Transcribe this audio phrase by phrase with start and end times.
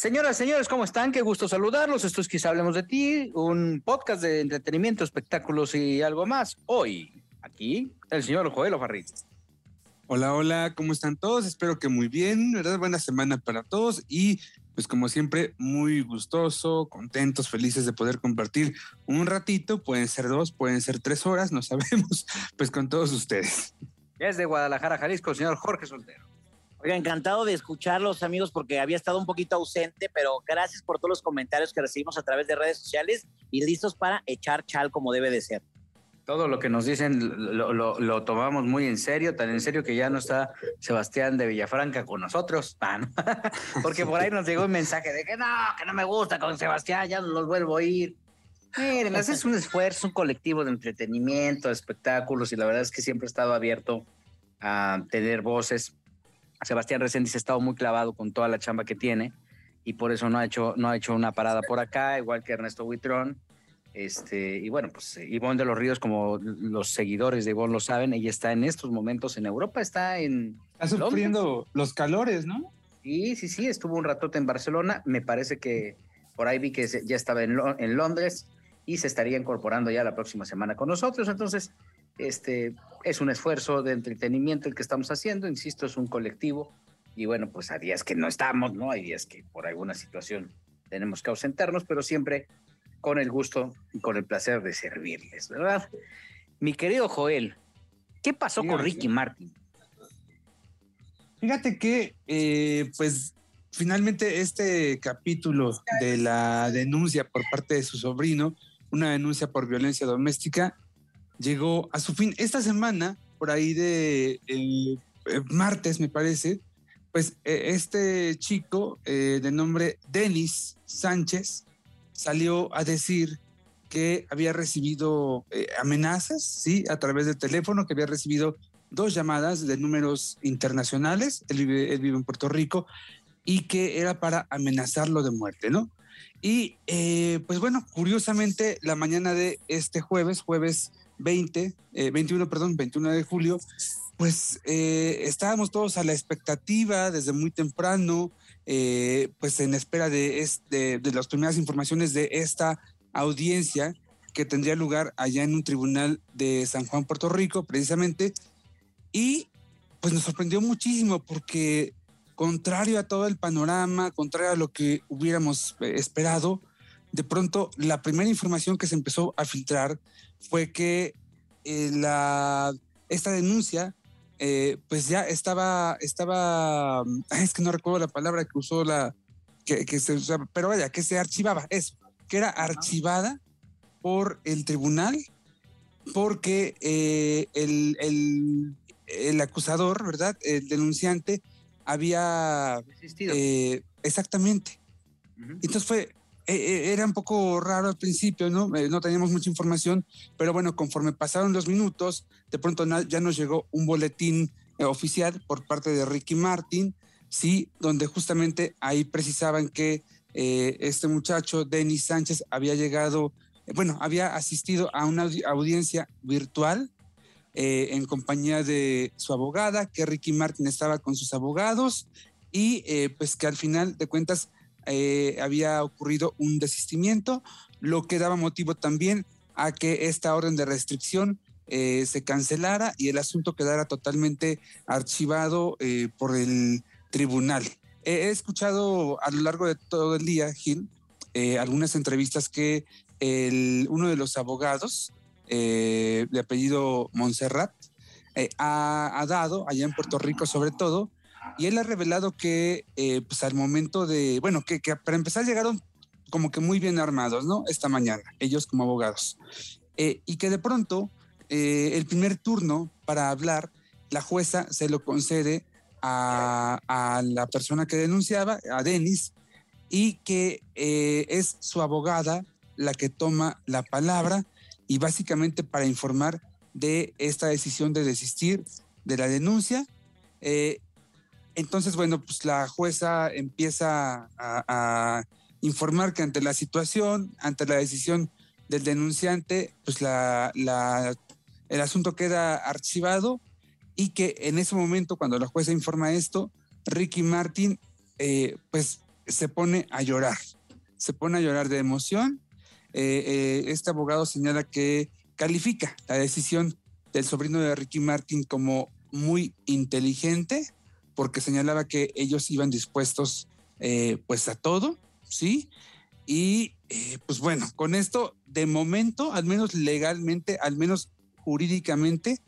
[0.00, 1.10] Señoras, señores, ¿cómo están?
[1.10, 2.04] Qué gusto saludarlos.
[2.04, 6.56] Esto es Quizá Hablemos de Ti, un podcast de entretenimiento, espectáculos y algo más.
[6.66, 9.04] Hoy, aquí, el señor Joel Ofarri.
[10.06, 11.46] Hola, hola, ¿cómo están todos?
[11.46, 12.78] Espero que muy bien, ¿verdad?
[12.78, 14.40] Buena semana para todos y
[14.76, 20.52] pues como siempre, muy gustoso, contentos, felices de poder compartir un ratito, pueden ser dos,
[20.52, 22.24] pueden ser tres horas, no sabemos,
[22.56, 23.74] pues con todos ustedes.
[24.16, 26.37] Desde Guadalajara, Jalisco, señor Jorge Soltero.
[26.80, 31.10] Oiga, encantado de escucharlos, amigos, porque había estado un poquito ausente, pero gracias por todos
[31.10, 35.12] los comentarios que recibimos a través de redes sociales y listos para echar chal como
[35.12, 35.62] debe de ser.
[36.24, 39.82] Todo lo que nos dicen lo, lo, lo tomamos muy en serio, tan en serio
[39.82, 43.08] que ya no está Sebastián de Villafranca con nosotros, ah, ¿no?
[43.82, 46.56] porque por ahí nos llegó un mensaje de que no, que no me gusta con
[46.58, 48.14] Sebastián, ya no los vuelvo a ir.
[48.76, 53.02] Miren, es un esfuerzo, un colectivo de entretenimiento, de espectáculos, y la verdad es que
[53.02, 54.04] siempre he estado abierto
[54.60, 55.94] a tener voces
[56.62, 59.32] Sebastián Reséndiz ha estado muy clavado con toda la chamba que tiene
[59.84, 62.52] y por eso no ha hecho, no ha hecho una parada por acá, igual que
[62.52, 63.38] Ernesto Huitrón.
[63.94, 68.12] Este, y bueno, pues Ivonne de los Ríos, como los seguidores de Ivonne lo saben,
[68.12, 70.58] ella está en estos momentos en Europa, está en.
[70.74, 71.70] Está sufriendo Londres.
[71.72, 72.70] los calores, ¿no?
[73.02, 75.02] Sí, sí, sí, estuvo un ratote en Barcelona.
[75.04, 75.96] Me parece que
[76.36, 78.46] por ahí vi que ya estaba en, en Londres
[78.84, 81.28] y se estaría incorporando ya la próxima semana con nosotros.
[81.28, 81.72] Entonces,
[82.18, 82.74] este,
[83.04, 86.72] es un esfuerzo de entretenimiento el que estamos haciendo, insisto, es un colectivo
[87.16, 88.90] y bueno, pues hay días que no estamos, ¿no?
[88.90, 90.52] Hay días que por alguna situación
[90.88, 92.46] tenemos que ausentarnos, pero siempre
[93.00, 95.88] con el gusto y con el placer de servirles, ¿verdad?
[96.60, 97.56] Mi querido Joel,
[98.22, 99.52] ¿qué pasó con Ricky Martin?
[101.40, 103.34] Fíjate que, eh, pues,
[103.72, 108.56] finalmente este capítulo de la denuncia por parte de su sobrino,
[108.90, 110.76] una denuncia por violencia doméstica,
[111.38, 112.34] llegó a su fin.
[112.36, 116.60] Esta semana, por ahí de el, el martes, me parece,
[117.12, 121.64] pues eh, este chico eh, de nombre Denis Sánchez
[122.12, 123.38] salió a decir
[123.88, 128.56] que había recibido eh, amenazas, sí, a través del teléfono, que había recibido
[128.90, 132.86] dos llamadas de números internacionales, él vive, en Puerto Rico,
[133.44, 135.90] y que era para amenazarlo de muerte, ¿no?
[136.40, 142.76] Y eh, pues bueno, curiosamente, la mañana de este jueves, jueves 20, eh, 21, perdón,
[142.76, 143.60] 21 de julio,
[144.16, 148.32] pues eh, estábamos todos a la expectativa desde muy temprano,
[148.66, 152.80] eh, pues en espera de, este, de las primeras informaciones de esta
[153.12, 153.94] audiencia
[154.34, 158.34] que tendría lugar allá en un tribunal de San Juan, Puerto Rico, precisamente.
[159.12, 159.48] Y
[160.00, 161.94] pues nos sorprendió muchísimo porque
[162.34, 166.60] contrario a todo el panorama, contrario a lo que hubiéramos eh, esperado,
[167.12, 169.98] de pronto la primera información que se empezó a filtrar
[170.40, 171.14] fue que
[171.64, 172.72] eh, la,
[173.08, 173.94] esta denuncia
[174.38, 179.14] eh, pues ya estaba, estaba, es que no recuerdo la palabra que usó la,
[179.64, 181.96] que, que se usaba, pero vaya, que se archivaba, eso,
[182.28, 183.40] que era archivada
[184.00, 185.18] por el tribunal
[186.14, 188.76] porque eh, el, el,
[189.06, 190.36] el, acusador, ¿verdad?
[190.40, 191.42] El denunciante
[191.84, 192.82] había...
[194.02, 194.80] Exactamente.
[195.36, 195.58] Uh -huh.
[195.62, 196.14] Entonces fue,
[196.48, 198.74] era un poco raro al principio, ¿no?
[198.74, 200.04] Eh, no teníamos mucha información,
[200.36, 205.42] pero bueno, conforme pasaron los minutos, de pronto ya nos llegó un boletín eh, oficial
[205.46, 206.94] por parte de Ricky Martin,
[207.28, 210.02] sí, donde justamente ahí precisaban que
[210.34, 213.32] eh, este muchacho, Denis Sánchez, había llegado,
[213.74, 216.90] bueno, había asistido a una audiencia virtual
[217.54, 222.06] eh, en compañía de su abogada, que Ricky Martin estaba con sus abogados
[222.52, 224.48] y eh, pues que al final de cuentas
[224.88, 227.42] eh, había ocurrido un desistimiento,
[227.80, 229.24] lo que daba motivo también
[229.54, 235.76] a que esta orden de restricción eh, se cancelara y el asunto quedara totalmente archivado
[235.80, 237.64] eh, por el tribunal.
[238.04, 240.88] he escuchado a lo largo de todo el día, Gil,
[241.34, 242.84] eh, algunas entrevistas que
[243.20, 245.12] el, uno de los abogados
[245.48, 247.72] eh, de apellido Montserrat
[248.34, 251.10] eh, ha, ha, dado allá en Puerto Rico sobre todo,
[251.56, 255.82] y él ha revelado que eh, pues al momento de, bueno, que, para empezar llegaron
[256.30, 257.64] como que muy bien armados, ¿no?
[257.68, 259.38] Esta mañana, ellos como abogados,
[259.96, 261.10] eh, y que de pronto
[261.48, 263.72] eh, el primer turno para hablar
[264.10, 265.64] la jueza se lo concede
[266.02, 266.80] a,
[267.24, 269.32] la persona que denunciaba, a Denis,
[269.90, 272.44] y que es su abogada
[272.76, 274.44] la que toma la palabra
[274.86, 276.42] y básicamente para informar
[276.74, 278.64] de esta decisión de desistir
[279.04, 279.86] de la denuncia.
[281.58, 285.24] Entonces, bueno, pues la jueza empieza a,
[285.60, 288.30] informar que ante la situación, ante la decisión
[288.68, 293.40] del denunciante, pues la, el asunto queda archivado
[293.96, 296.52] y que en ese momento, cuando la jueza informa esto,
[296.86, 297.80] Ricky Martin,
[298.18, 300.38] eh, pues se pone a llorar,
[300.96, 302.40] se pone a llorar de emoción.
[302.92, 306.78] Eh, eh, este abogado señala que califica la decisión
[307.12, 310.72] del sobrino de Ricky Martin como muy inteligente,
[311.18, 313.48] porque señalaba que ellos iban dispuestos
[313.80, 314.96] eh, pues a todo,
[315.28, 315.68] ¿sí?
[316.26, 316.74] Y
[317.26, 322.38] pues bueno, con esto, de momento, al menos legalmente, al menos jurídicamente,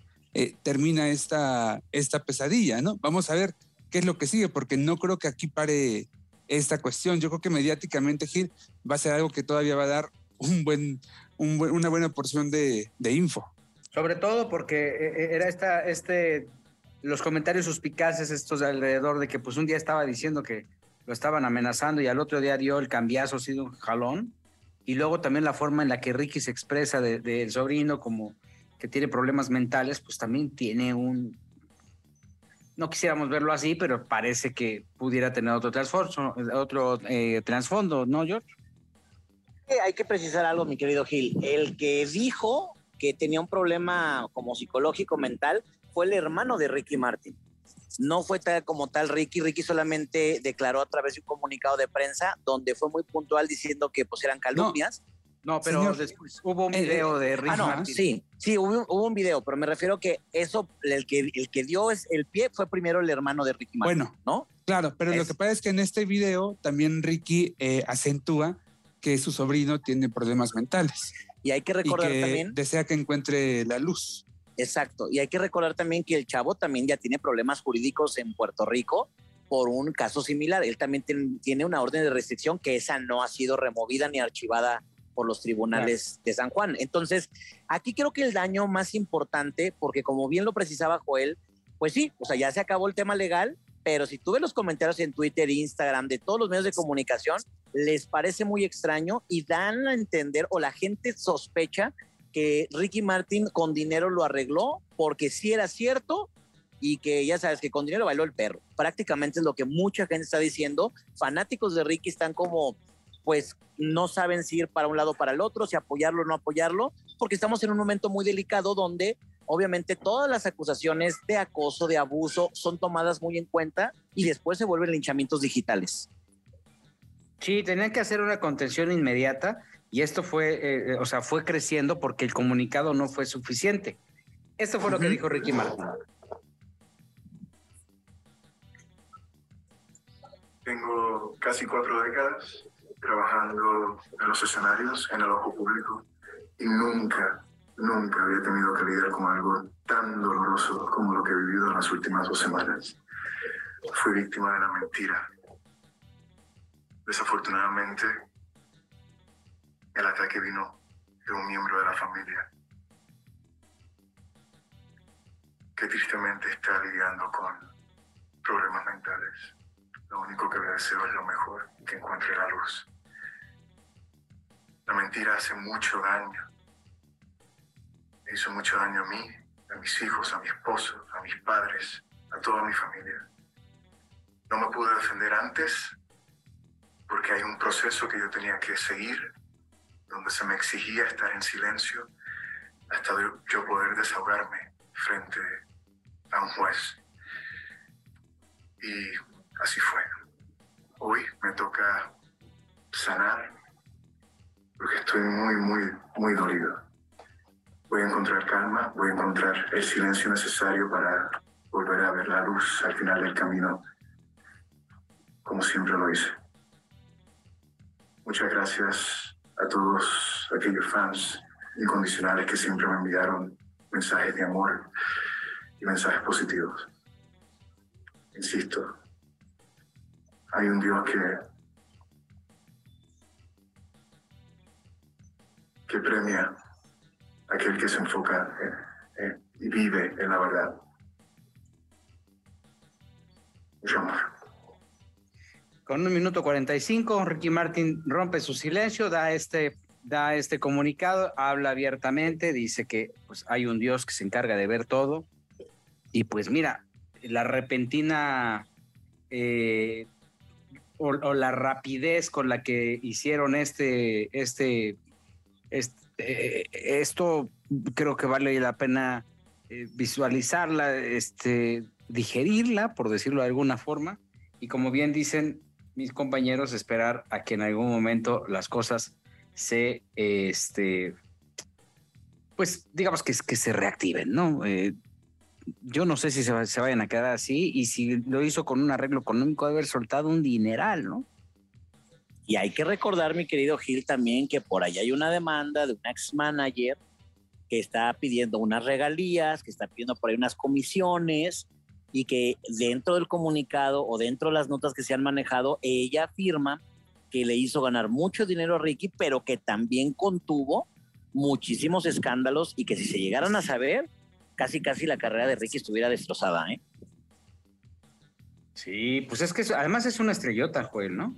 [0.62, 2.96] termina esta, esta pesadilla, ¿no?
[3.00, 3.56] Vamos a ver
[3.90, 6.06] qué es lo que sigue, porque no creo que aquí pare
[6.46, 7.20] esta cuestión.
[7.20, 8.52] Yo creo que mediáticamente, Gil,
[8.88, 11.00] va a ser algo que todavía va a dar un buen,
[11.38, 13.44] una buena porción de, info.
[13.92, 16.48] Sobre todo porque eh, eh, era esta, este,
[17.02, 20.66] los comentarios suspicaces estos de alrededor de que pues un día estaba diciendo que
[21.06, 24.34] lo estaban amenazando y al otro día dio el cambiazo, ha sido un jalón.
[24.84, 28.34] Y luego también la forma en la que Ricky se expresa del de, sobrino como
[28.78, 31.38] que tiene problemas mentales, pues también tiene un,
[32.76, 35.70] no quisiéramos verlo así, pero parece que pudiera tener otro
[36.54, 38.46] otro eh, trasfondo, ¿no, George?
[39.84, 41.36] Hay que precisar algo, mi querido Gil.
[41.42, 46.96] El que dijo que tenía un problema como psicológico mental fue el hermano de Ricky
[46.96, 47.36] Martin.
[47.98, 49.40] No fue tal como tal Ricky.
[49.40, 53.90] Ricky solamente declaró a través de un comunicado de prensa donde fue muy puntual diciendo
[53.90, 55.02] que pues eran calumnias.
[55.42, 59.42] No, pero después hubo un eh, video de Ricky ah, Sí, sí, hubo, un video,
[59.42, 63.00] pero me refiero que eso, el que, el que dio es el pie fue primero
[63.00, 63.98] el hermano de Ricky Martin.
[63.98, 64.48] Bueno, ¿no?
[64.66, 68.58] Claro, pero lo que pasa es que en este video también Ricky eh, acentúa
[69.00, 71.14] que su sobrino tiene problemas mentales.
[71.42, 72.54] Y hay que recordar y también.
[72.54, 74.26] Desea que encuentre la luz.
[74.62, 75.08] Exacto.
[75.10, 78.66] Y hay que recordar también que el chavo también ya tiene problemas jurídicos en Puerto
[78.66, 79.08] Rico
[79.48, 80.64] por un caso similar.
[80.64, 81.04] Él también
[81.40, 84.82] tiene una orden de restricción que esa no ha sido removida ni archivada
[85.14, 86.76] por los tribunales de San Juan.
[86.78, 87.28] Entonces,
[87.66, 91.36] aquí creo que el daño más importante, porque como bien lo precisaba Joel,
[91.78, 94.52] pues sí, o sea, ya se acabó el tema legal, pero si tú ves los
[94.52, 97.38] comentarios en Twitter, Instagram, de todos los medios de comunicación,
[97.72, 101.92] les parece muy extraño y dan a entender o la gente sospecha
[102.32, 106.28] que Ricky Martin con dinero lo arregló porque sí era cierto
[106.80, 108.60] y que ya sabes que con dinero bailó el perro.
[108.76, 110.92] Prácticamente es lo que mucha gente está diciendo.
[111.16, 112.76] Fanáticos de Ricky están como
[113.24, 116.24] pues no saben si ir para un lado o para el otro, si apoyarlo o
[116.24, 119.16] no apoyarlo, porque estamos en un momento muy delicado donde
[119.46, 124.58] obviamente todas las acusaciones de acoso, de abuso, son tomadas muy en cuenta y después
[124.58, 126.10] se vuelven linchamientos digitales.
[127.40, 131.44] Sí, tenían que hacer una contención inmediata y esto fue, eh, eh, o sea, fue
[131.44, 133.98] creciendo porque el comunicado no fue suficiente.
[134.56, 135.86] Esto fue lo que dijo Ricky Martin.
[140.62, 142.64] Tengo casi cuatro décadas
[143.00, 146.04] trabajando en los escenarios, en el ojo público,
[146.58, 147.42] y nunca,
[147.76, 151.74] nunca había tenido que lidiar con algo tan doloroso como lo que he vivido en
[151.74, 152.96] las últimas dos semanas.
[153.94, 155.30] Fui víctima de la mentira.
[157.06, 158.06] Desafortunadamente,
[159.94, 160.80] el ataque vino
[161.26, 162.50] de un miembro de la familia
[165.80, 167.56] que tristemente está lidiando con
[168.42, 169.54] problemas mentales.
[170.10, 172.86] Lo único que le deseo es lo mejor, que encuentre la luz.
[174.86, 176.50] La mentira hace mucho daño.
[178.24, 179.30] Me hizo mucho daño a mí,
[179.72, 183.26] a mis hijos, a mi esposo, a mis padres, a toda mi familia.
[184.50, 185.96] No me pude defender antes
[187.08, 189.32] porque hay un proceso que yo tenía que seguir,
[190.10, 192.08] donde se me exigía estar en silencio
[192.90, 193.12] hasta
[193.48, 195.40] yo poder desahogarme frente
[196.32, 196.98] a un juez.
[198.82, 199.10] Y
[199.62, 200.02] así fue.
[200.98, 202.12] Hoy me toca
[202.92, 203.52] sanar
[204.76, 206.82] porque estoy muy, muy, muy dolido.
[207.88, 212.42] Voy a encontrar calma, voy a encontrar el silencio necesario para volver a ver la
[212.42, 213.82] luz al final del camino,
[215.42, 216.30] como siempre lo hice.
[218.24, 221.40] Muchas gracias a todos aquellos fans
[221.76, 223.56] incondicionales que siempre me enviaron
[223.92, 224.90] mensajes de amor
[225.80, 226.88] y mensajes positivos.
[228.34, 228.96] Insisto,
[230.52, 231.50] hay un Dios que
[235.88, 236.54] que premia
[237.48, 238.56] a aquel que se enfoca
[239.58, 240.80] y vive en la verdad.
[243.82, 244.39] mucho amor.
[245.90, 251.70] Con un minuto 45, Ricky Martin rompe su silencio, da este, da este comunicado, habla
[251.70, 255.24] abiertamente, dice que pues, hay un Dios que se encarga de ver todo.
[256.12, 256.84] Y pues mira,
[257.22, 258.68] la repentina
[259.30, 260.06] eh,
[260.96, 264.94] o, o, la rapidez con la que hicieron este, este,
[265.70, 267.48] este eh, esto
[267.94, 269.24] creo que vale la pena
[269.68, 274.20] eh, visualizarla, este, digerirla, por decirlo de alguna forma,
[274.60, 275.60] y como bien dicen
[275.94, 279.14] mis compañeros, esperar a que en algún momento las cosas
[279.54, 281.14] se, este,
[282.56, 284.64] pues digamos que, que se reactiven, ¿no?
[284.64, 284.94] Eh,
[285.82, 288.82] yo no sé si se, se, vayan a quedar así y si lo hizo con
[288.82, 291.24] un arreglo económico haber soltado un dineral, ¿no?
[292.46, 295.92] Y hay que recordar, mi querido Gil, también que por ahí hay una demanda de
[295.92, 296.98] un ex manager
[297.68, 301.68] que está pidiendo unas regalías, que está pidiendo por ahí unas comisiones
[302.12, 306.24] y que dentro del comunicado o dentro de las notas que se han manejado, ella
[306.24, 306.82] afirma
[307.30, 310.88] que le hizo ganar mucho dinero a Ricky, pero que también contuvo
[311.32, 314.10] muchísimos escándalos y que si se llegaran a saber,
[314.56, 316.80] casi casi la carrera de Ricky estuviera destrozada, ¿eh?
[318.74, 321.34] Sí, pues es que además es una estrellota, Joel, ¿no?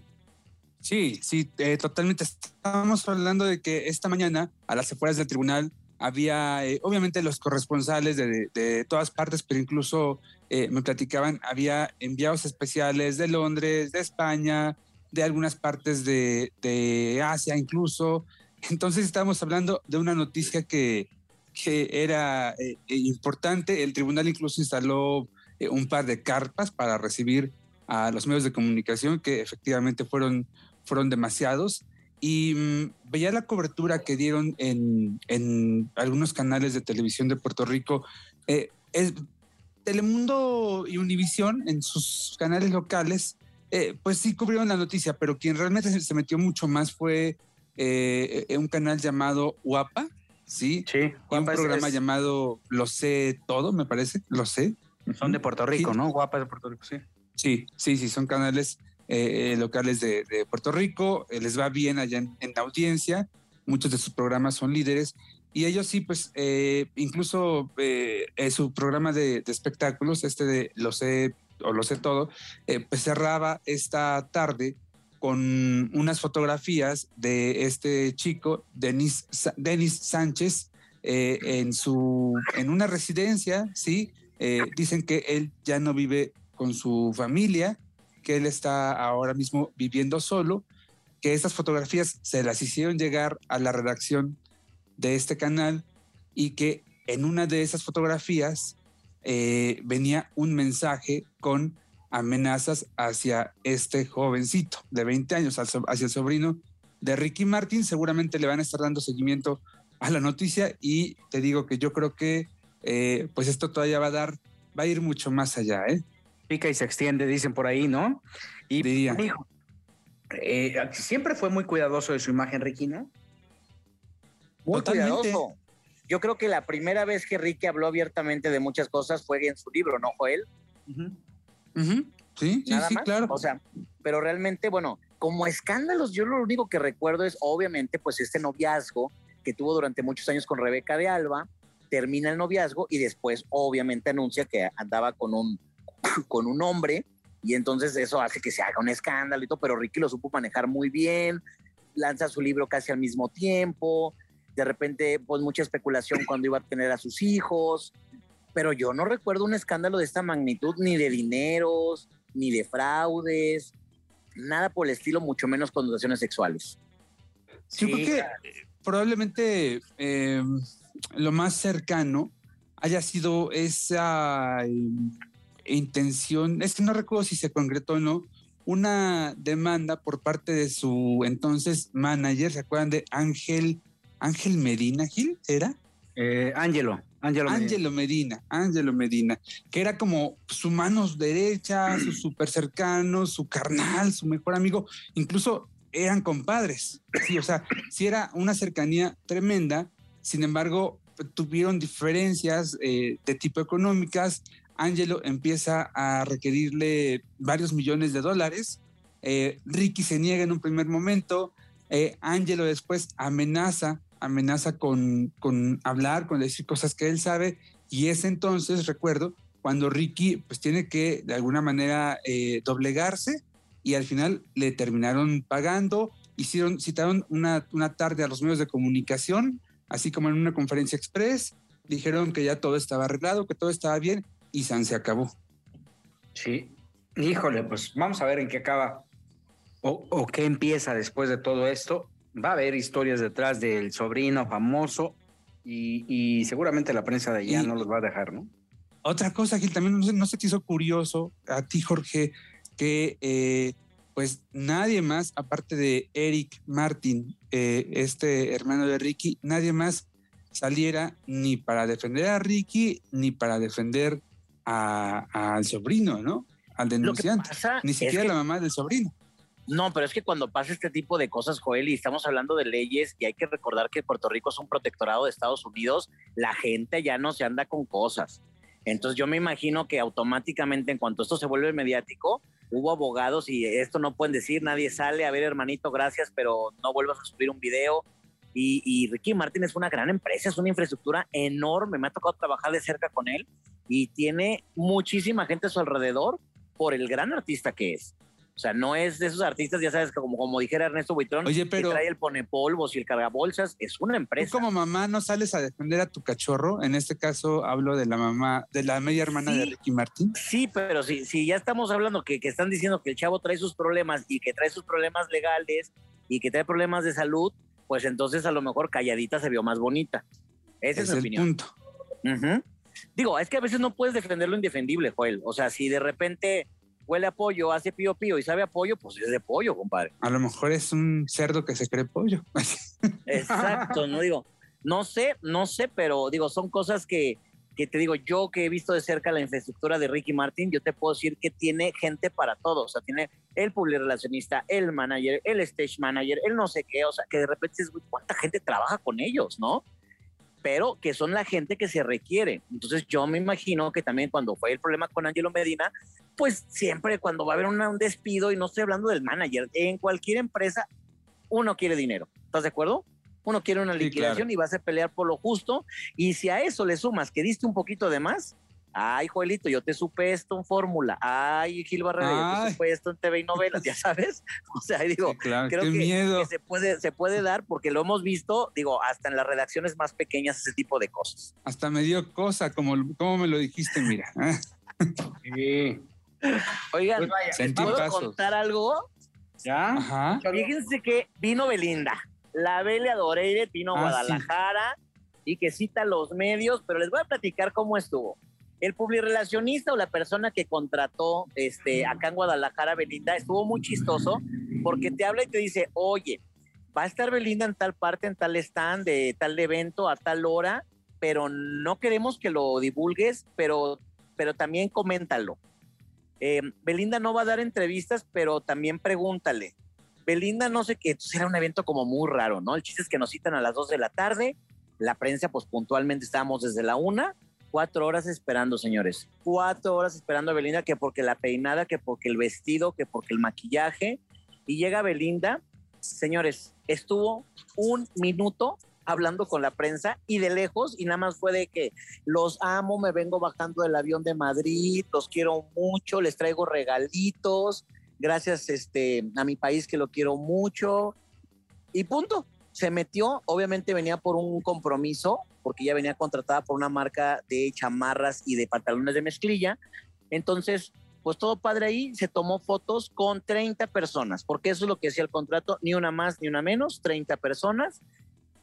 [0.81, 2.25] Sí, sí, eh, totalmente.
[2.25, 7.39] Estamos hablando de que esta mañana, a las afueras del tribunal, había eh, obviamente los
[7.39, 10.21] corresponsales de, de, todas partes, pero incluso
[10.55, 14.77] eh, me platicaban, había enviados especiales de Londres, de España,
[15.11, 18.27] de algunas partes de, de Asia incluso.
[18.69, 21.09] Entonces estamos hablando de una noticia que,
[21.55, 23.83] que era eh, importante.
[23.83, 25.27] El tribunal incluso instaló
[25.59, 27.51] eh, un par de carpas para recibir
[27.87, 30.47] a los medios de comunicación, que efectivamente fueron,
[30.85, 31.87] fueron demasiados
[32.21, 37.65] y mmm, veía la cobertura que dieron en, en, algunos canales de televisión de Puerto
[37.65, 38.05] Rico.
[38.47, 39.15] Eh, es,
[39.85, 43.37] Telemundo y Univisión en sus canales locales,
[43.71, 47.37] eh, pues sí cubrieron la noticia, pero quien realmente se, metió mucho más fue
[47.77, 50.09] eh, un canal llamado Guapa,
[50.45, 50.85] ¿sí?
[50.91, 51.13] Sí.
[51.31, 51.95] un programa es...
[51.95, 54.75] llamado Lo sé todo, me parece, Lo sé.
[55.15, 55.99] Son de Puerto Rico, sí.
[55.99, 56.11] ¿no?
[56.11, 56.97] Guapa de Puerto Rico, sí.
[57.35, 61.99] Sí, sí, sí, son canales eh, locales de, de, Puerto Rico, eh, les va bien
[61.99, 63.29] allá en, en, la audiencia,
[63.67, 65.15] muchos de sus programas son líderes
[65.53, 70.93] y ellos sí, pues eh, incluso eh, su programa de, de, espectáculos, este de Lo
[70.93, 72.31] sé o Lo sé todo,
[72.67, 74.77] eh, pues cerraba esta tarde
[75.19, 80.71] con unas fotografías de este chico, Denis, Denis Sánchez,
[81.05, 84.13] eh, en, su, en una residencia, ¿sí?
[84.77, 87.79] dicen que él ya no vive con su familia,
[88.25, 90.65] que él está ahora mismo viviendo solo,
[91.21, 94.37] que estas fotografías se las hicieron llegar a la redacción
[95.03, 95.85] de este canal
[96.35, 98.77] y que en una de esas fotografías
[99.25, 101.77] eh, venía un mensaje con
[102.11, 106.59] amenazas hacia este jovencito de 20 años, hacia el sobrino
[107.01, 107.85] de Ricky Martin.
[107.85, 109.61] Seguramente le van a estar dando seguimiento
[109.99, 112.49] a la noticia y te digo que yo creo que
[112.83, 114.39] eh, pues esto todavía va a dar,
[114.79, 116.03] va a ir mucho más allá, ¿eh?
[116.49, 118.23] pica y se extiende, dicen por ahí, ¿no?
[118.69, 119.15] Y Diría.
[119.15, 119.47] dijo,
[120.41, 123.11] eh, siempre fue muy cuidadoso de su imagen, Ricky, ¿no?
[124.65, 125.21] Muy Totalmente.
[125.21, 125.55] cuidadoso.
[126.09, 129.57] Yo creo que la primera vez que Ricky habló abiertamente de muchas cosas fue en
[129.57, 130.45] su libro, ¿no, Joel?
[130.87, 131.17] Uh -huh.
[131.75, 132.07] Uh -huh.
[132.37, 133.05] Sí, Nada sí, más.
[133.05, 133.27] claro.
[133.31, 133.61] O sea,
[134.03, 139.11] pero realmente, bueno, como escándalos, yo lo único que recuerdo es, obviamente, pues este noviazgo
[139.45, 141.49] que tuvo durante muchos años con Rebeca de Alba,
[141.91, 145.59] termina el noviazgo y después, obviamente, anuncia que andaba con un
[146.29, 147.05] con un hombre
[147.43, 150.31] y entonces eso hace que se haga un escándalo y todo, pero Ricky lo supo
[150.33, 151.43] manejar muy bien,
[151.95, 154.15] lanza su libro casi al mismo tiempo,
[154.55, 157.93] de repente pues mucha especulación cuando iba a tener a sus hijos,
[158.53, 163.73] pero yo no recuerdo un escándalo de esta magnitud, ni de dineros, ni de fraudes,
[164.37, 166.79] nada por el estilo, mucho menos connotaciones sexuales.
[167.69, 168.25] Sí, sí porque
[168.85, 170.43] probablemente eh,
[171.15, 172.31] lo más cercano
[172.77, 174.65] haya sido esa...
[174.65, 174.71] Eh,
[175.65, 178.25] intención, es que no recuerdo si se concretó o no,
[178.65, 183.81] una demanda por parte de su entonces manager, ¿se acuerdan de Ángel,
[184.23, 185.39] Ángel Medina, Gil?
[185.49, 185.75] ¿Era?
[186.15, 187.03] Eh, Ángelo.
[187.21, 187.91] Ángelo Medina.
[187.91, 194.27] Medina, Ángelo Medina, que era como su mano derecha, su súper cercano, su carnal, su
[194.27, 199.91] mejor amigo, incluso eran compadres, sí, o sea, sí era una cercanía tremenda,
[200.23, 200.99] sin embargo,
[201.35, 204.43] tuvieron diferencias eh, de tipo económicas,
[204.77, 208.81] Angelo empieza a requerirle varios millones de dólares.
[209.21, 211.53] Eh, Ricky se niega en un primer momento.
[211.91, 217.59] Eh, Angelo después amenaza, amenaza con, con hablar, con decir cosas que él sabe.
[217.91, 223.43] Y es entonces, recuerdo, cuando Ricky pues tiene que de alguna manera eh, doblegarse
[223.83, 228.67] y al final le terminaron pagando, hicieron, citaron una, una tarde a los medios de
[228.67, 231.55] comunicación, así como en una conferencia express,
[231.89, 235.33] dijeron que ya todo estaba arreglado, que todo estaba bien y San se acabó.
[236.35, 236.71] Sí,
[237.17, 239.05] híjole, pues vamos a ver en qué acaba
[239.81, 242.09] o, o qué empieza después de todo esto.
[242.37, 245.15] Va a haber historias detrás del sobrino famoso
[245.65, 248.47] y, y seguramente la prensa de allá Y- no los va a dejar, ¿no?
[249.03, 252.33] Otra cosa, Gil, también no se, no se te hizo curioso a ti, Jorge,
[252.77, 253.75] que eh,
[254.15, 260.07] pues nadie más, aparte de Eric Martin, eh, este hermano de Ricky, nadie más
[260.53, 264.23] saliera ni para defender a Ricky ni para defender
[264.65, 266.47] a- al sobrino, ¿no?
[266.77, 267.49] Al Lo que denunciante.
[267.49, 269.13] pasa Ni es siquiera que- la mamá del sobrino.
[269.67, 272.65] No, pero es que cuando pasa este tipo de cosas, Joel, y estamos hablando de
[272.65, 276.53] leyes, y hay que recordar que Puerto Rico es un protectorado de Estados Unidos, la
[276.53, 278.43] gente ya no se anda con cosas.
[278.85, 282.43] Entonces yo me imagino que automáticamente en cuanto esto se vuelve mediático,
[282.73, 286.93] hubo abogados y esto no pueden decir, nadie sale, a ver hermanito, gracias, pero no
[286.93, 288.05] vuelvas a subir un video.
[288.55, 292.71] Y, Ricky Martin es una gran empresa, es una infraestructura enorme, me ha tocado trabajar
[292.71, 293.47] de cerca con él
[293.89, 296.39] y tiene muchísima gente a su alrededor
[296.77, 298.15] por el gran artista que es.
[298.55, 301.65] O sea, no es de esos artistas, ya sabes, como, como dijera Ernesto Buitrón, Oye,
[301.65, 304.51] pero- que trae el pone polvos y el cargabolsas, es una Tú empresa.
[304.51, 306.83] como mamá no sales a defender a tu cachorro.
[306.83, 309.65] En este caso hablo de la mamá, de la media hermana de.
[309.65, 310.33] Ricky Martin.
[310.35, 313.57] Sí, pero si, si ya estamos hablando que, que están diciendo que el chavo trae
[313.57, 315.91] sus problemas y que trae sus problemas legales
[316.29, 317.53] y que trae problemas de salud,
[317.89, 320.25] pues entonces a lo mejor calladita se vio más bonita.
[320.83, 321.57] Esa es, es mi el opinión.
[321.57, 321.75] punto.
[323.17, 325.41] Digo, es que a veces no puedes defender lo indefendible, Joel.
[325.45, 326.67] O sea, si de repente
[327.13, 330.13] huele a pollo, hace pío pío y sabe a pollo, pues es de pollo, compadre.
[330.23, 332.43] A lo mejor es un cerdo que se cree pollo.
[333.27, 334.47] Exacto, no digo,
[334.83, 337.37] no sé, no sé, pero digo, son cosas que,
[337.77, 340.81] que te digo, yo que he visto de cerca la infraestructura de Ricky Martin, yo
[340.81, 345.43] te puedo decir que tiene gente para todo, o sea, tiene el publirelacionista, el manager,
[345.45, 348.59] el stage manager, el no sé qué, o sea, que de repente "Güey, ¿cuánta gente
[348.59, 349.85] trabaja con ellos, no?
[350.63, 352.63] Pero que son la gente que se requiere.
[352.73, 355.93] Entonces yo me imagino que también cuando fue el problema con Angelo Medina,
[356.37, 359.69] pues siempre cuando va a haber una- un despido, y no estoy hablando del manager,
[359.75, 360.87] en cualquier empresa
[361.49, 362.29] uno quiere dinero.
[362.47, 363.05] ¿Estás de acuerdo?
[363.45, 365.85] Uno quiere una Sí, liquidación y vas a pelear por lo justo.
[366.17, 368.57] Y si a eso le sumas que diste un poquito de más,
[368.93, 371.19] ay, Joelito, yo te supe esto en fórmula.
[371.21, 374.43] Ay, Gil Barrera, yo te supe esto en TV y novelas, ya sabes.
[374.77, 376.41] O sea, digo, Sí, claro, creo que, miedo.
[376.41, 379.97] que se, puede, se puede dar porque lo hemos visto, digo, hasta en las redacciones
[379.97, 381.55] más pequeñas, ese tipo de cosas.
[381.65, 384.27] Hasta me dio cosa, como, como me lo dijiste, mira.
[384.43, 384.59] ¿eh?
[385.43, 386.01] Sí.
[386.93, 388.21] Oigan, Pues vaya, ¿puedo pasos.
[388.21, 389.11] contar algo?
[389.65, 389.93] ¿Ya?
[389.95, 390.41] Ajá.
[390.51, 392.21] Fíjense que vino Belinda,
[392.53, 394.97] la Belle Adoreire vino a Ah, Guadalajara
[395.45, 398.37] y que cita los medios, pero les voy a platicar cómo estuvo.
[398.83, 404.43] El publirelacionista o la persona que contrató este, acá en Guadalajara Belinda estuvo muy chistoso
[404.83, 406.41] porque te habla y te dice, oye,
[406.97, 410.45] va a estar Belinda en tal parte, en tal stand, de tal evento, a tal
[410.47, 410.85] hora,
[411.21, 414.01] pero no queremos que lo divulgues, pero,
[414.35, 415.59] pero también coméntalo.
[416.41, 419.77] Eh, Belinda no va a dar entrevistas, pero también pregúntale.
[420.27, 422.75] Belinda no sé qué, entonces era un evento como muy raro, ¿no?
[422.75, 424.57] El chiste es que nos citan a las 2 de la tarde,
[424.99, 427.37] la prensa pues puntualmente estábamos desde la una,
[427.73, 432.29] cuatro horas esperando, señores, cuatro horas esperando a Belinda, que porque la peinada, que porque
[432.29, 434.21] el vestido, que porque el maquillaje,
[434.67, 435.61] y llega Belinda,
[435.99, 441.53] señores, estuvo un minuto hablando con la prensa y de lejos y nada más fue
[441.53, 441.93] de que
[442.25, 447.87] los amo, me vengo bajando del avión de Madrid, los quiero mucho, les traigo regalitos,
[448.19, 451.15] gracias este, a mi país que lo quiero mucho
[451.93, 452.47] y punto.
[452.73, 457.71] Se metió, obviamente venía por un compromiso, porque ya venía contratada por una marca de
[457.75, 459.79] chamarras y de pantalones de mezclilla.
[460.31, 464.97] Entonces, pues todo padre ahí, se tomó fotos con 30 personas, porque eso es lo
[464.97, 468.01] que decía el contrato, ni una más ni una menos, 30 personas.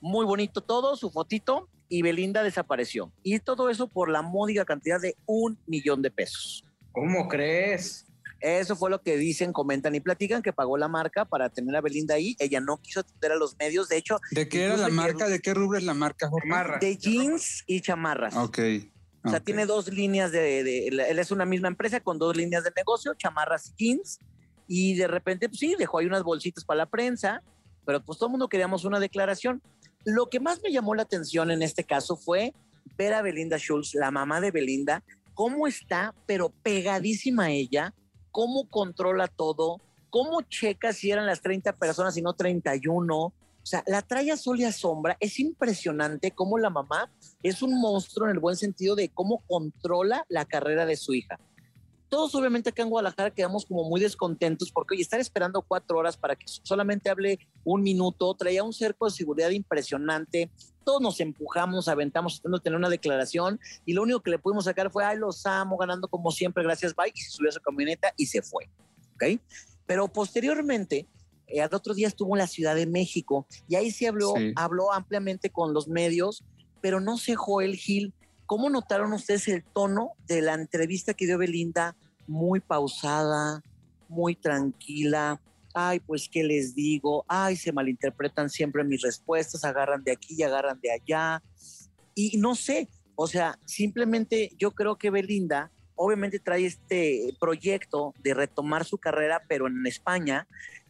[0.01, 3.11] Muy bonito todo, su fotito, y Belinda desapareció.
[3.23, 6.65] Y todo eso por la módica cantidad de un millón de pesos.
[6.91, 8.05] ¿Cómo crees?
[8.41, 11.81] Eso fue lo que dicen, comentan y platican que pagó la marca para tener a
[11.81, 12.35] Belinda ahí.
[12.39, 13.89] Ella no quiso atender a los medios.
[13.89, 15.27] De hecho, ¿De qué era la marca?
[15.27, 16.29] ¿De qué rubro es la marca?
[16.45, 16.79] Marra.
[16.79, 18.35] de jeans y chamarras.
[18.35, 18.59] Ok.
[19.25, 22.63] O sea, tiene dos líneas de, de- Él es una misma empresa con dos líneas
[22.63, 24.19] de negocio, chamarras y jeans.
[24.67, 27.41] Y de repente, pues sí, dejó ahí unas bolsitas para la prensa,
[27.85, 29.61] pero pues todo el mundo queríamos una declaración.
[30.05, 32.53] Lo que más me llamó la atención en este caso fue
[32.97, 37.93] ver a Belinda Schultz, la mamá de Belinda, cómo está, pero pegadísima a ella,
[38.39, 43.17] cómo controla todo, cómo checa si eran las 30 personas y no 31.
[43.17, 45.17] O sea, la trae a sol y a sombra.
[45.19, 47.11] Es impresionante cómo la mamá
[47.43, 51.37] es un monstruo en el buen sentido de cómo controla la carrera de su hija.
[52.09, 56.17] Todos obviamente acá en Guadalajara quedamos como muy descontentos porque oye, estar esperando cuatro horas
[56.17, 60.49] para que solamente hable un minuto, traía un cerco de seguridad impresionante,
[60.83, 64.91] todos nos empujamos, aventamos, tratando tener una declaración y lo único que le pudimos sacar
[64.91, 68.11] fue, ay, los amo, ganando como siempre, gracias, bye, y se subió a su camioneta
[68.17, 68.67] y se fue,
[69.13, 69.39] ¿ok?
[69.85, 71.07] Pero posteriormente,
[71.45, 74.91] eh, al otro día estuvo en la Ciudad de México y ahí sí habló, habló
[74.91, 76.43] ampliamente con los medios,
[76.81, 78.13] pero no sé, Joel Gil,
[78.49, 81.95] ¿cómo notaron ustedes el tono de la entrevista que dio Belinda?
[82.25, 83.61] Muy pausada,
[84.07, 85.39] muy tranquila.
[85.75, 87.23] Ay, pues, ¿qué les digo?
[87.27, 91.43] Ay, se malinterpretan siempre mis respuestas, agarran de aquí y agarran de allá.
[92.15, 98.33] Y no sé, o sea, simplemente yo creo que Belinda obviamente trae este proyecto de
[98.33, 100.47] retomar su carrera, pero en España.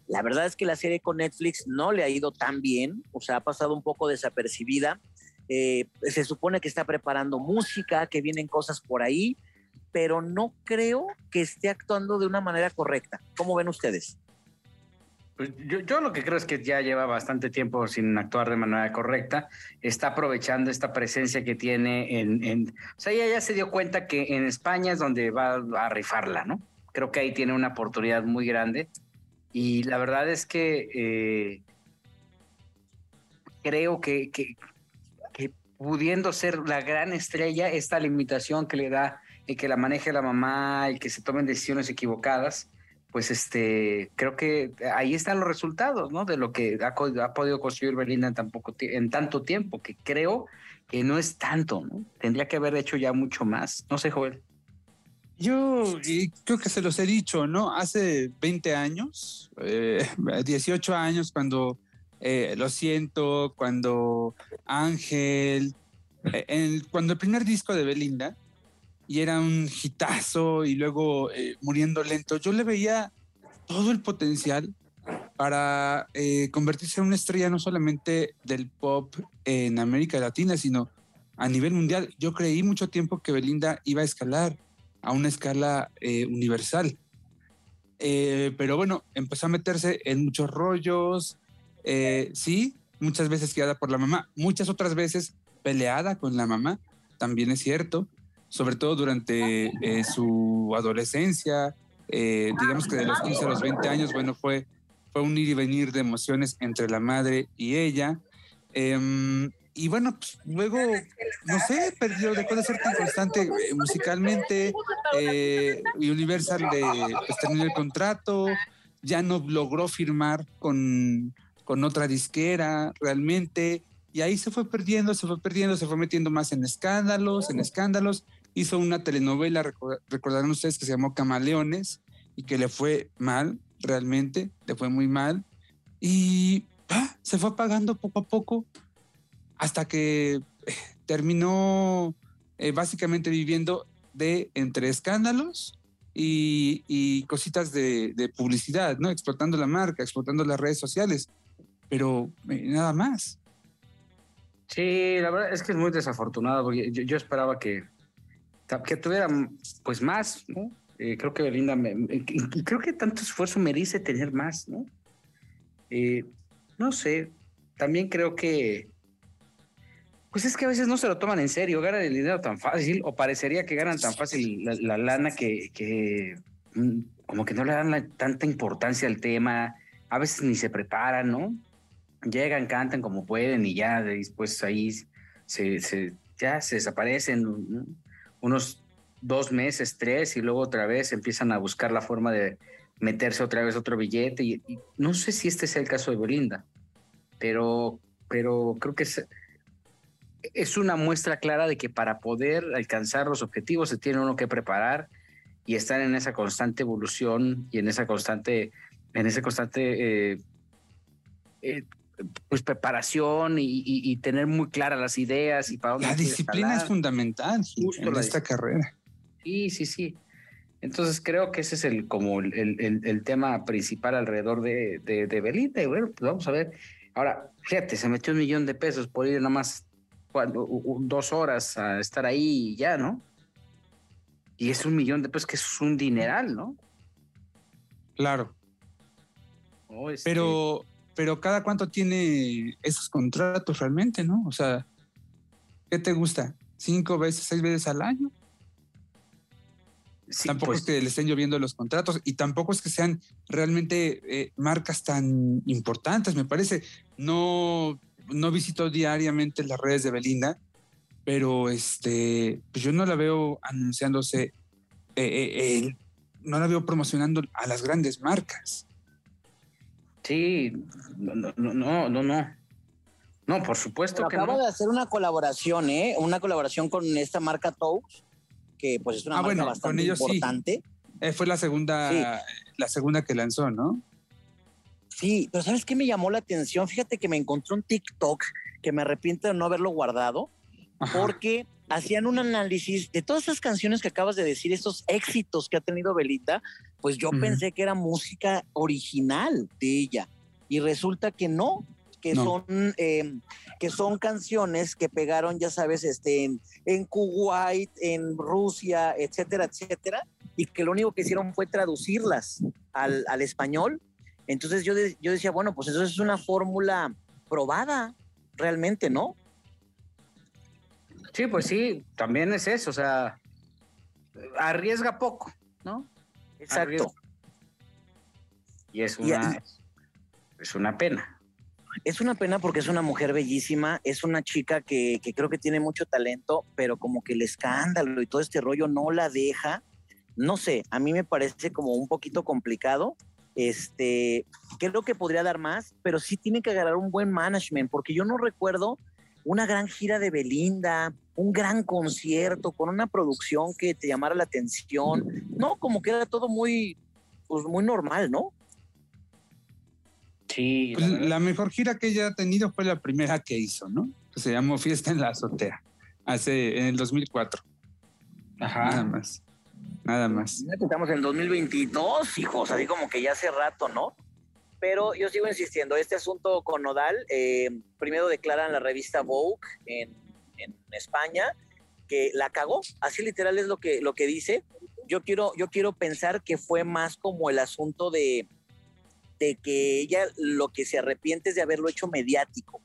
[0.07, 3.19] La verdad es que la serie con Netflix no le ha ido tan bien, o
[3.19, 5.01] sea, ha pasado un poco desapercibida.
[5.49, 9.35] Eh, se supone que está preparando música, que vienen cosas por ahí,
[9.91, 13.19] pero no creo que esté actuando de una manera correcta.
[13.35, 14.17] ¿Cómo ven ustedes?
[15.35, 15.53] Pues
[15.85, 19.47] yo, lo que creo es que ya lleva bastante tiempo sin actuar de manera correcta.
[19.81, 24.35] Está aprovechando esta presencia que tiene en, O sea, ella ya se dio cuenta que
[24.35, 26.61] en España es donde va a rifarla, ¿no?
[26.91, 28.89] Creo que ahí tiene una oportunidad muy grande.
[29.53, 31.61] Y la verdad es que eh,
[33.63, 34.29] creo que,
[35.79, 40.21] pudiendo ser la gran estrella, esta limitación que le da el que la maneje la
[40.21, 42.69] mamá, y que se tomen decisiones equivocadas,
[43.11, 46.25] pues este, creo que ahí están los resultados, ¿no?
[46.25, 46.93] De lo que ha,
[47.33, 50.47] podido construir Belinda en, tan poco, en tanto tiempo, que creo
[50.89, 52.03] que no es tanto, ¿no?
[52.19, 53.85] Tendría que haber hecho ya mucho más.
[53.89, 54.41] No sé, Joel.
[55.37, 55.85] Yo
[56.43, 57.73] creo que se los he dicho, ¿no?
[57.73, 61.79] Hace 20 años, 18 eh, años, cuando
[62.19, 65.73] eh, Lo Siento, cuando Ángel,
[66.33, 68.35] eh, cuando el primer disco de Belinda,
[69.07, 72.37] y era un hitazo y luego eh, muriendo lento.
[72.37, 73.11] Yo le veía
[73.65, 74.73] todo el potencial
[75.35, 76.07] para
[76.51, 80.89] convertirse en una estrella no solamente del pop en América Latina, sino
[81.37, 82.13] a nivel mundial.
[82.19, 84.57] Yo creí mucho tiempo que Belinda iba a escalar
[85.01, 86.97] a una escala universal.
[87.97, 91.39] pero bueno, empezó a meterse en muchos rollos,
[92.33, 96.79] sí, muchas veces guiada por la mamá, muchas otras veces peleada con la mamá,
[97.17, 98.07] también es cierto
[98.49, 101.75] sobre todo durante eh, su adolescencia,
[102.07, 104.65] eh, digamos que de los 15 a los 20 años, bueno, fue,
[105.13, 108.19] fue un ir y venir de emociones entre la madre y ella.
[108.73, 110.79] Em, y bueno, pues, luego,
[111.45, 114.73] no sé, perdió, dejó de ser tan constante eh, musicalmente.
[115.95, 116.81] Universal de,
[117.27, 118.47] pues, terminó el contrato,
[119.03, 121.35] ya no logró firmar con,
[121.69, 123.83] con otra disquera realmente.
[124.11, 127.59] Y ahí se fue perdiendo, se fue perdiendo, se fue metiendo más en escándalos, en
[127.59, 129.61] escándalos hizo una telenovela,
[130.09, 132.01] recordarán ustedes, que se llamó Camaleones
[132.35, 135.45] y que le fue mal, realmente, le fue muy mal.
[135.99, 138.65] Y ah, se fue apagando poco a poco
[139.59, 140.73] hasta que eh,
[141.05, 142.15] terminó
[142.57, 145.77] eh, básicamente viviendo de entre escándalos
[146.15, 149.11] y, cositas de, publicidad, ¿no?
[149.11, 151.29] Explotando la marca, explotando las redes sociales,
[151.89, 153.39] pero eh, nada más.
[154.67, 157.83] Sí, la verdad es que es muy desafortunado, porque yo esperaba que,
[158.85, 159.27] que tuviera
[159.83, 160.71] pues más, ¿no?
[160.99, 161.75] Eh, creo que Belinda,
[162.63, 164.85] creo que tanto esfuerzo merece tener más, ¿no?
[165.89, 166.25] Eh,
[166.77, 167.31] no sé,
[167.77, 168.89] también creo que,
[170.29, 172.59] pues es que a veces no se lo toman en serio, ganan el dinero tan
[172.59, 176.35] fácil, o parecería que ganan tan fácil la, lana que, que,
[176.75, 179.75] mm, como que no le dan tanta importancia al tema,
[180.09, 181.55] a veces ni se preparan, ¿no?
[182.23, 184.91] Llegan, cantan como pueden y ya después ahí
[185.45, 187.85] se, se ya se desaparecen, ¿no?
[188.41, 188.83] unos
[189.21, 192.57] dos meses, tres, y luego otra vez empiezan a buscar la forma de
[192.99, 194.43] meterse otra vez otro billete.
[194.43, 194.61] Y,
[194.97, 196.65] no sé si este sea el caso de Belinda,
[197.37, 199.25] pero, pero creo que es,
[200.53, 204.47] es una muestra clara de que para poder alcanzar los objetivos se tiene uno que
[204.47, 205.09] preparar
[205.65, 208.71] y estar en esa constante evolución y en esa constante,
[209.13, 210.41] en ese constante eh,
[211.61, 211.83] eh,
[212.47, 217.61] pues preparación y, tener muy claras las ideas y para dónde la disciplina es fundamental
[217.77, 218.95] en esta carrera.
[219.43, 220.15] Sí sí sí.
[220.81, 225.41] Entonces creo que ese es el como el, el, tema principal alrededor de, de, de
[225.41, 226.71] Belinda y bueno pues vamos a ver.
[227.15, 229.85] Ahora fíjate se metió un millón de pesos por ir nada más
[230.99, 233.21] dos horas a estar ahí y ya no
[234.57, 236.75] y es un millón de pesos que es un dineral no
[238.15, 238.53] claro.
[240.23, 240.85] Pero
[241.19, 244.41] pero cada cuánto tiene esos contratos realmente, ¿no?
[244.47, 244.87] O sea,
[245.91, 246.55] ¿qué te gusta?
[246.77, 248.31] ¿Cinco veces, seis veces al año?
[250.45, 254.21] tampoco pues es que le estén lloviendo los contratos y tampoco es que sean realmente
[254.29, 256.83] eh, marcas tan importantes, me parece.
[257.17, 260.57] No, no visito diariamente las redes de Belinda,
[261.25, 264.53] pero este, pues yo no la veo anunciándose,
[265.17, 265.97] eh, eh,
[266.43, 268.85] no la veo promocionando a las grandes marcas.
[270.29, 270.71] Sí,
[271.17, 272.23] no, no, no,
[273.47, 274.59] no, por supuesto Pero que acaba no.
[274.59, 276.13] de hacer una colaboración, ¿eh?
[276.19, 278.23] Una colaboración con esta marca Tous,
[278.77, 280.25] que pues es una Ah, marca bueno, con bastante ellos sí.
[280.25, 280.83] importante.
[281.19, 282.51] Eh, fue la segunda, Sí.
[282.77, 283.99] la segunda que lanzó, ¿no?
[285.07, 286.87] Sí, pero ¿sabes qué me llamó la atención?
[286.87, 288.43] Fíjate que me encontré un TikTok
[288.83, 290.51] que me arrepiento de no haberlo guardado,
[290.99, 291.19] Ajá.
[291.19, 295.77] porque hacían un análisis de todas esas canciones que acabas de decir, esos éxitos que
[295.77, 296.61] ha tenido Belinda,
[297.01, 297.39] pues yo Ujú.
[297.39, 300.29] pensé que era música original de ella.
[300.67, 301.85] Y resulta que no,
[302.21, 302.43] que No.
[302.43, 302.65] son
[302.97, 303.33] eh,
[303.79, 310.27] que son canciones que pegaron, ya sabes, este, en, en Kuwait, en Rusia, etcétera, etcétera,
[310.57, 314.01] y que lo único que hicieron fue traducirlas al, al español.
[314.47, 317.15] Entonces yo, de- yo decía, bueno, pues eso es una fórmula
[317.49, 318.13] probada,
[318.55, 319.37] realmente, ¿no?
[321.39, 323.39] Sí, pues sí, también es eso, o sea,
[324.57, 325.49] arriesga poco,
[325.85, 326.05] ¿no?
[326.59, 326.81] Exacto.
[326.81, 327.11] Arriesga.
[328.91, 329.63] Y es Y- una,
[330.59, 331.39] es una pena.
[332.03, 335.57] Es una pena porque es una mujer bellísima, es una chica que, que creo que
[335.57, 339.81] tiene mucho talento, pero como que el escándalo y todo este rollo no la deja.
[340.35, 343.15] No sé, a mí me parece como un poquito complicado.
[343.55, 344.45] Este,
[344.77, 348.25] creo que podría dar más, pero sí tiene que agarrar un buen management, porque yo
[348.25, 348.99] no recuerdo
[349.45, 354.43] una gran gira de Belinda, un gran concierto con una producción que te llamara la
[354.43, 355.23] atención.
[355.55, 356.97] No, como que era todo muy,
[357.47, 358.51] pues muy normal, ¿no?
[360.49, 364.09] Sí, Pues la mejor gira que ella ha tenido fue la primera que hizo, ¿no?
[364.33, 365.81] Que se llamó Fiesta en la Azotea,
[366.25, 367.63] hace en el 2004.
[368.57, 369.03] Nada Ajá.
[369.05, 369.41] más.
[370.03, 370.65] Nada más.
[370.65, 374.13] Ya que Estamos en 2022, hijos, así como que ya hace rato, ¿no?
[374.81, 380.28] Pero yo sigo insistiendo, este asunto con Nodal, eh, primero declaran la revista Vogue en,
[380.59, 381.55] en España
[382.07, 384.63] que la cagó, así literal es lo que, lo que dice.
[385.07, 388.47] Yo quiero, yo quiero pensar que fue más como el asunto de,
[389.39, 392.81] de que ella lo que se arrepiente es de haberlo hecho mediático,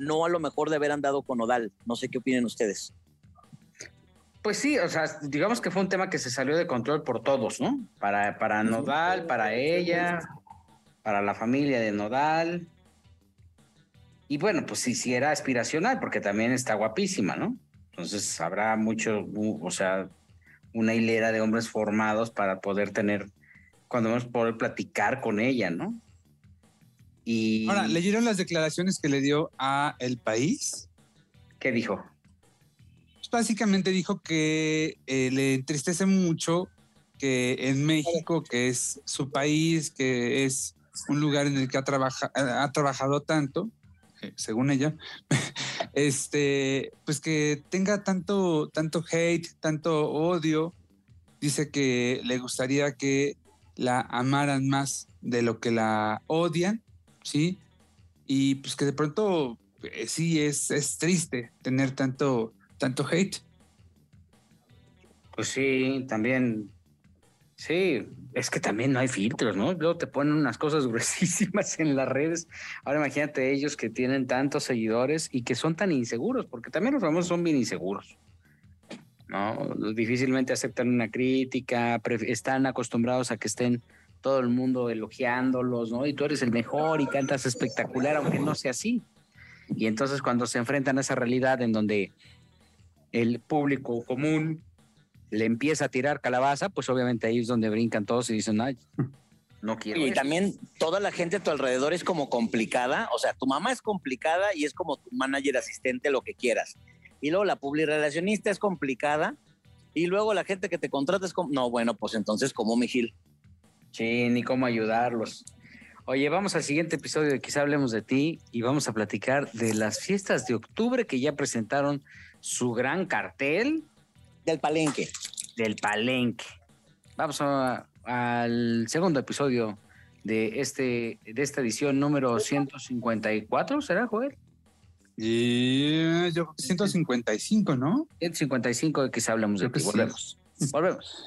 [0.00, 1.72] no a lo mejor de haber andado con Nodal.
[1.86, 2.92] No sé qué opinen ustedes.
[4.42, 7.22] Pues sí, o sea, digamos que fue un tema que se salió de control por
[7.22, 7.86] todos, ¿no?
[7.98, 10.20] Para, para Nodal, para ella,
[11.02, 12.66] para la familia de Nodal.
[14.30, 17.56] Y bueno, pues sí, sí era aspiracional, porque también está guapísima, ¿no?
[17.90, 20.08] Entonces habrá mucho, o sea,
[20.72, 23.28] una hilera de hombres formados para poder tener,
[23.88, 26.00] cuando menos poder platicar con ella, ¿no?
[27.24, 30.88] Y Ahora, ¿leyeron las declaraciones que le dio a El País?
[31.58, 32.00] ¿qué dijo?
[33.16, 36.68] Pues básicamente dijo que eh, le entristece mucho
[37.18, 40.76] que en México, que es su país, que es
[41.08, 43.68] un lugar en el que ha, trabaja- ha trabajado tanto,
[44.22, 44.96] eh, según ella,
[45.94, 50.74] este, pues que tenga tanto, tanto hate, tanto odio.
[51.40, 53.36] Dice que le gustaría que
[53.76, 56.82] la amaran más de lo que la odian,
[57.22, 57.58] ¿sí?
[58.26, 63.38] Y pues que de pronto eh, sí es, es triste tener tanto, tanto hate.
[65.34, 66.70] Pues sí, también.
[67.60, 69.74] Sí, es que también no hay filtros, ¿no?
[69.74, 72.48] Luego te ponen unas cosas gruesísimas en las redes.
[72.86, 77.02] Ahora imagínate ellos que tienen tantos seguidores y que son tan inseguros, porque también los
[77.02, 78.16] famosos son bien inseguros.
[79.28, 79.74] ¿No?
[79.94, 83.82] Difícilmente aceptan una crítica, están acostumbrados a que estén
[84.22, 86.06] todo el mundo elogiándolos, ¿no?
[86.06, 89.02] Y tú eres el mejor y cantas espectacular, aunque no sea así.
[89.68, 92.10] Y entonces cuando se enfrentan a esa realidad en donde
[93.12, 94.62] el público común
[95.30, 98.76] le empieza a tirar calabaza, pues obviamente ahí es donde brincan todos y dicen, ay,
[99.62, 100.00] no quiero.
[100.00, 100.14] Y eso".
[100.14, 103.82] también toda la gente a tu alrededor es como complicada, o sea, tu mamá es
[103.82, 106.76] complicada y es como tu manager asistente, lo que quieras.
[107.20, 109.36] Y luego la publirelacionista es complicada
[109.94, 112.88] y luego la gente que te contrata es como, no, bueno, pues entonces como mi
[112.88, 113.14] Gil.
[113.92, 115.44] Sí, ni cómo ayudarlos.
[116.06, 119.74] Oye, vamos al siguiente episodio de Quizá hablemos de ti y vamos a platicar de
[119.74, 122.02] las fiestas de octubre que ya presentaron
[122.40, 123.84] su gran cartel
[124.44, 125.08] Del palenque.
[125.56, 126.44] del palenque.
[127.16, 129.78] Vamos a- al segundo episodio
[130.24, 134.36] de, este, de esta edición número 154, ¿será, Joel?
[135.16, 138.06] Y yo creo que 155, ¿no?
[138.20, 139.80] 155 de Quizá hablemos de que ti.
[139.80, 139.86] sí.
[139.86, 140.38] Volvemos.
[140.72, 141.24] Volvemos.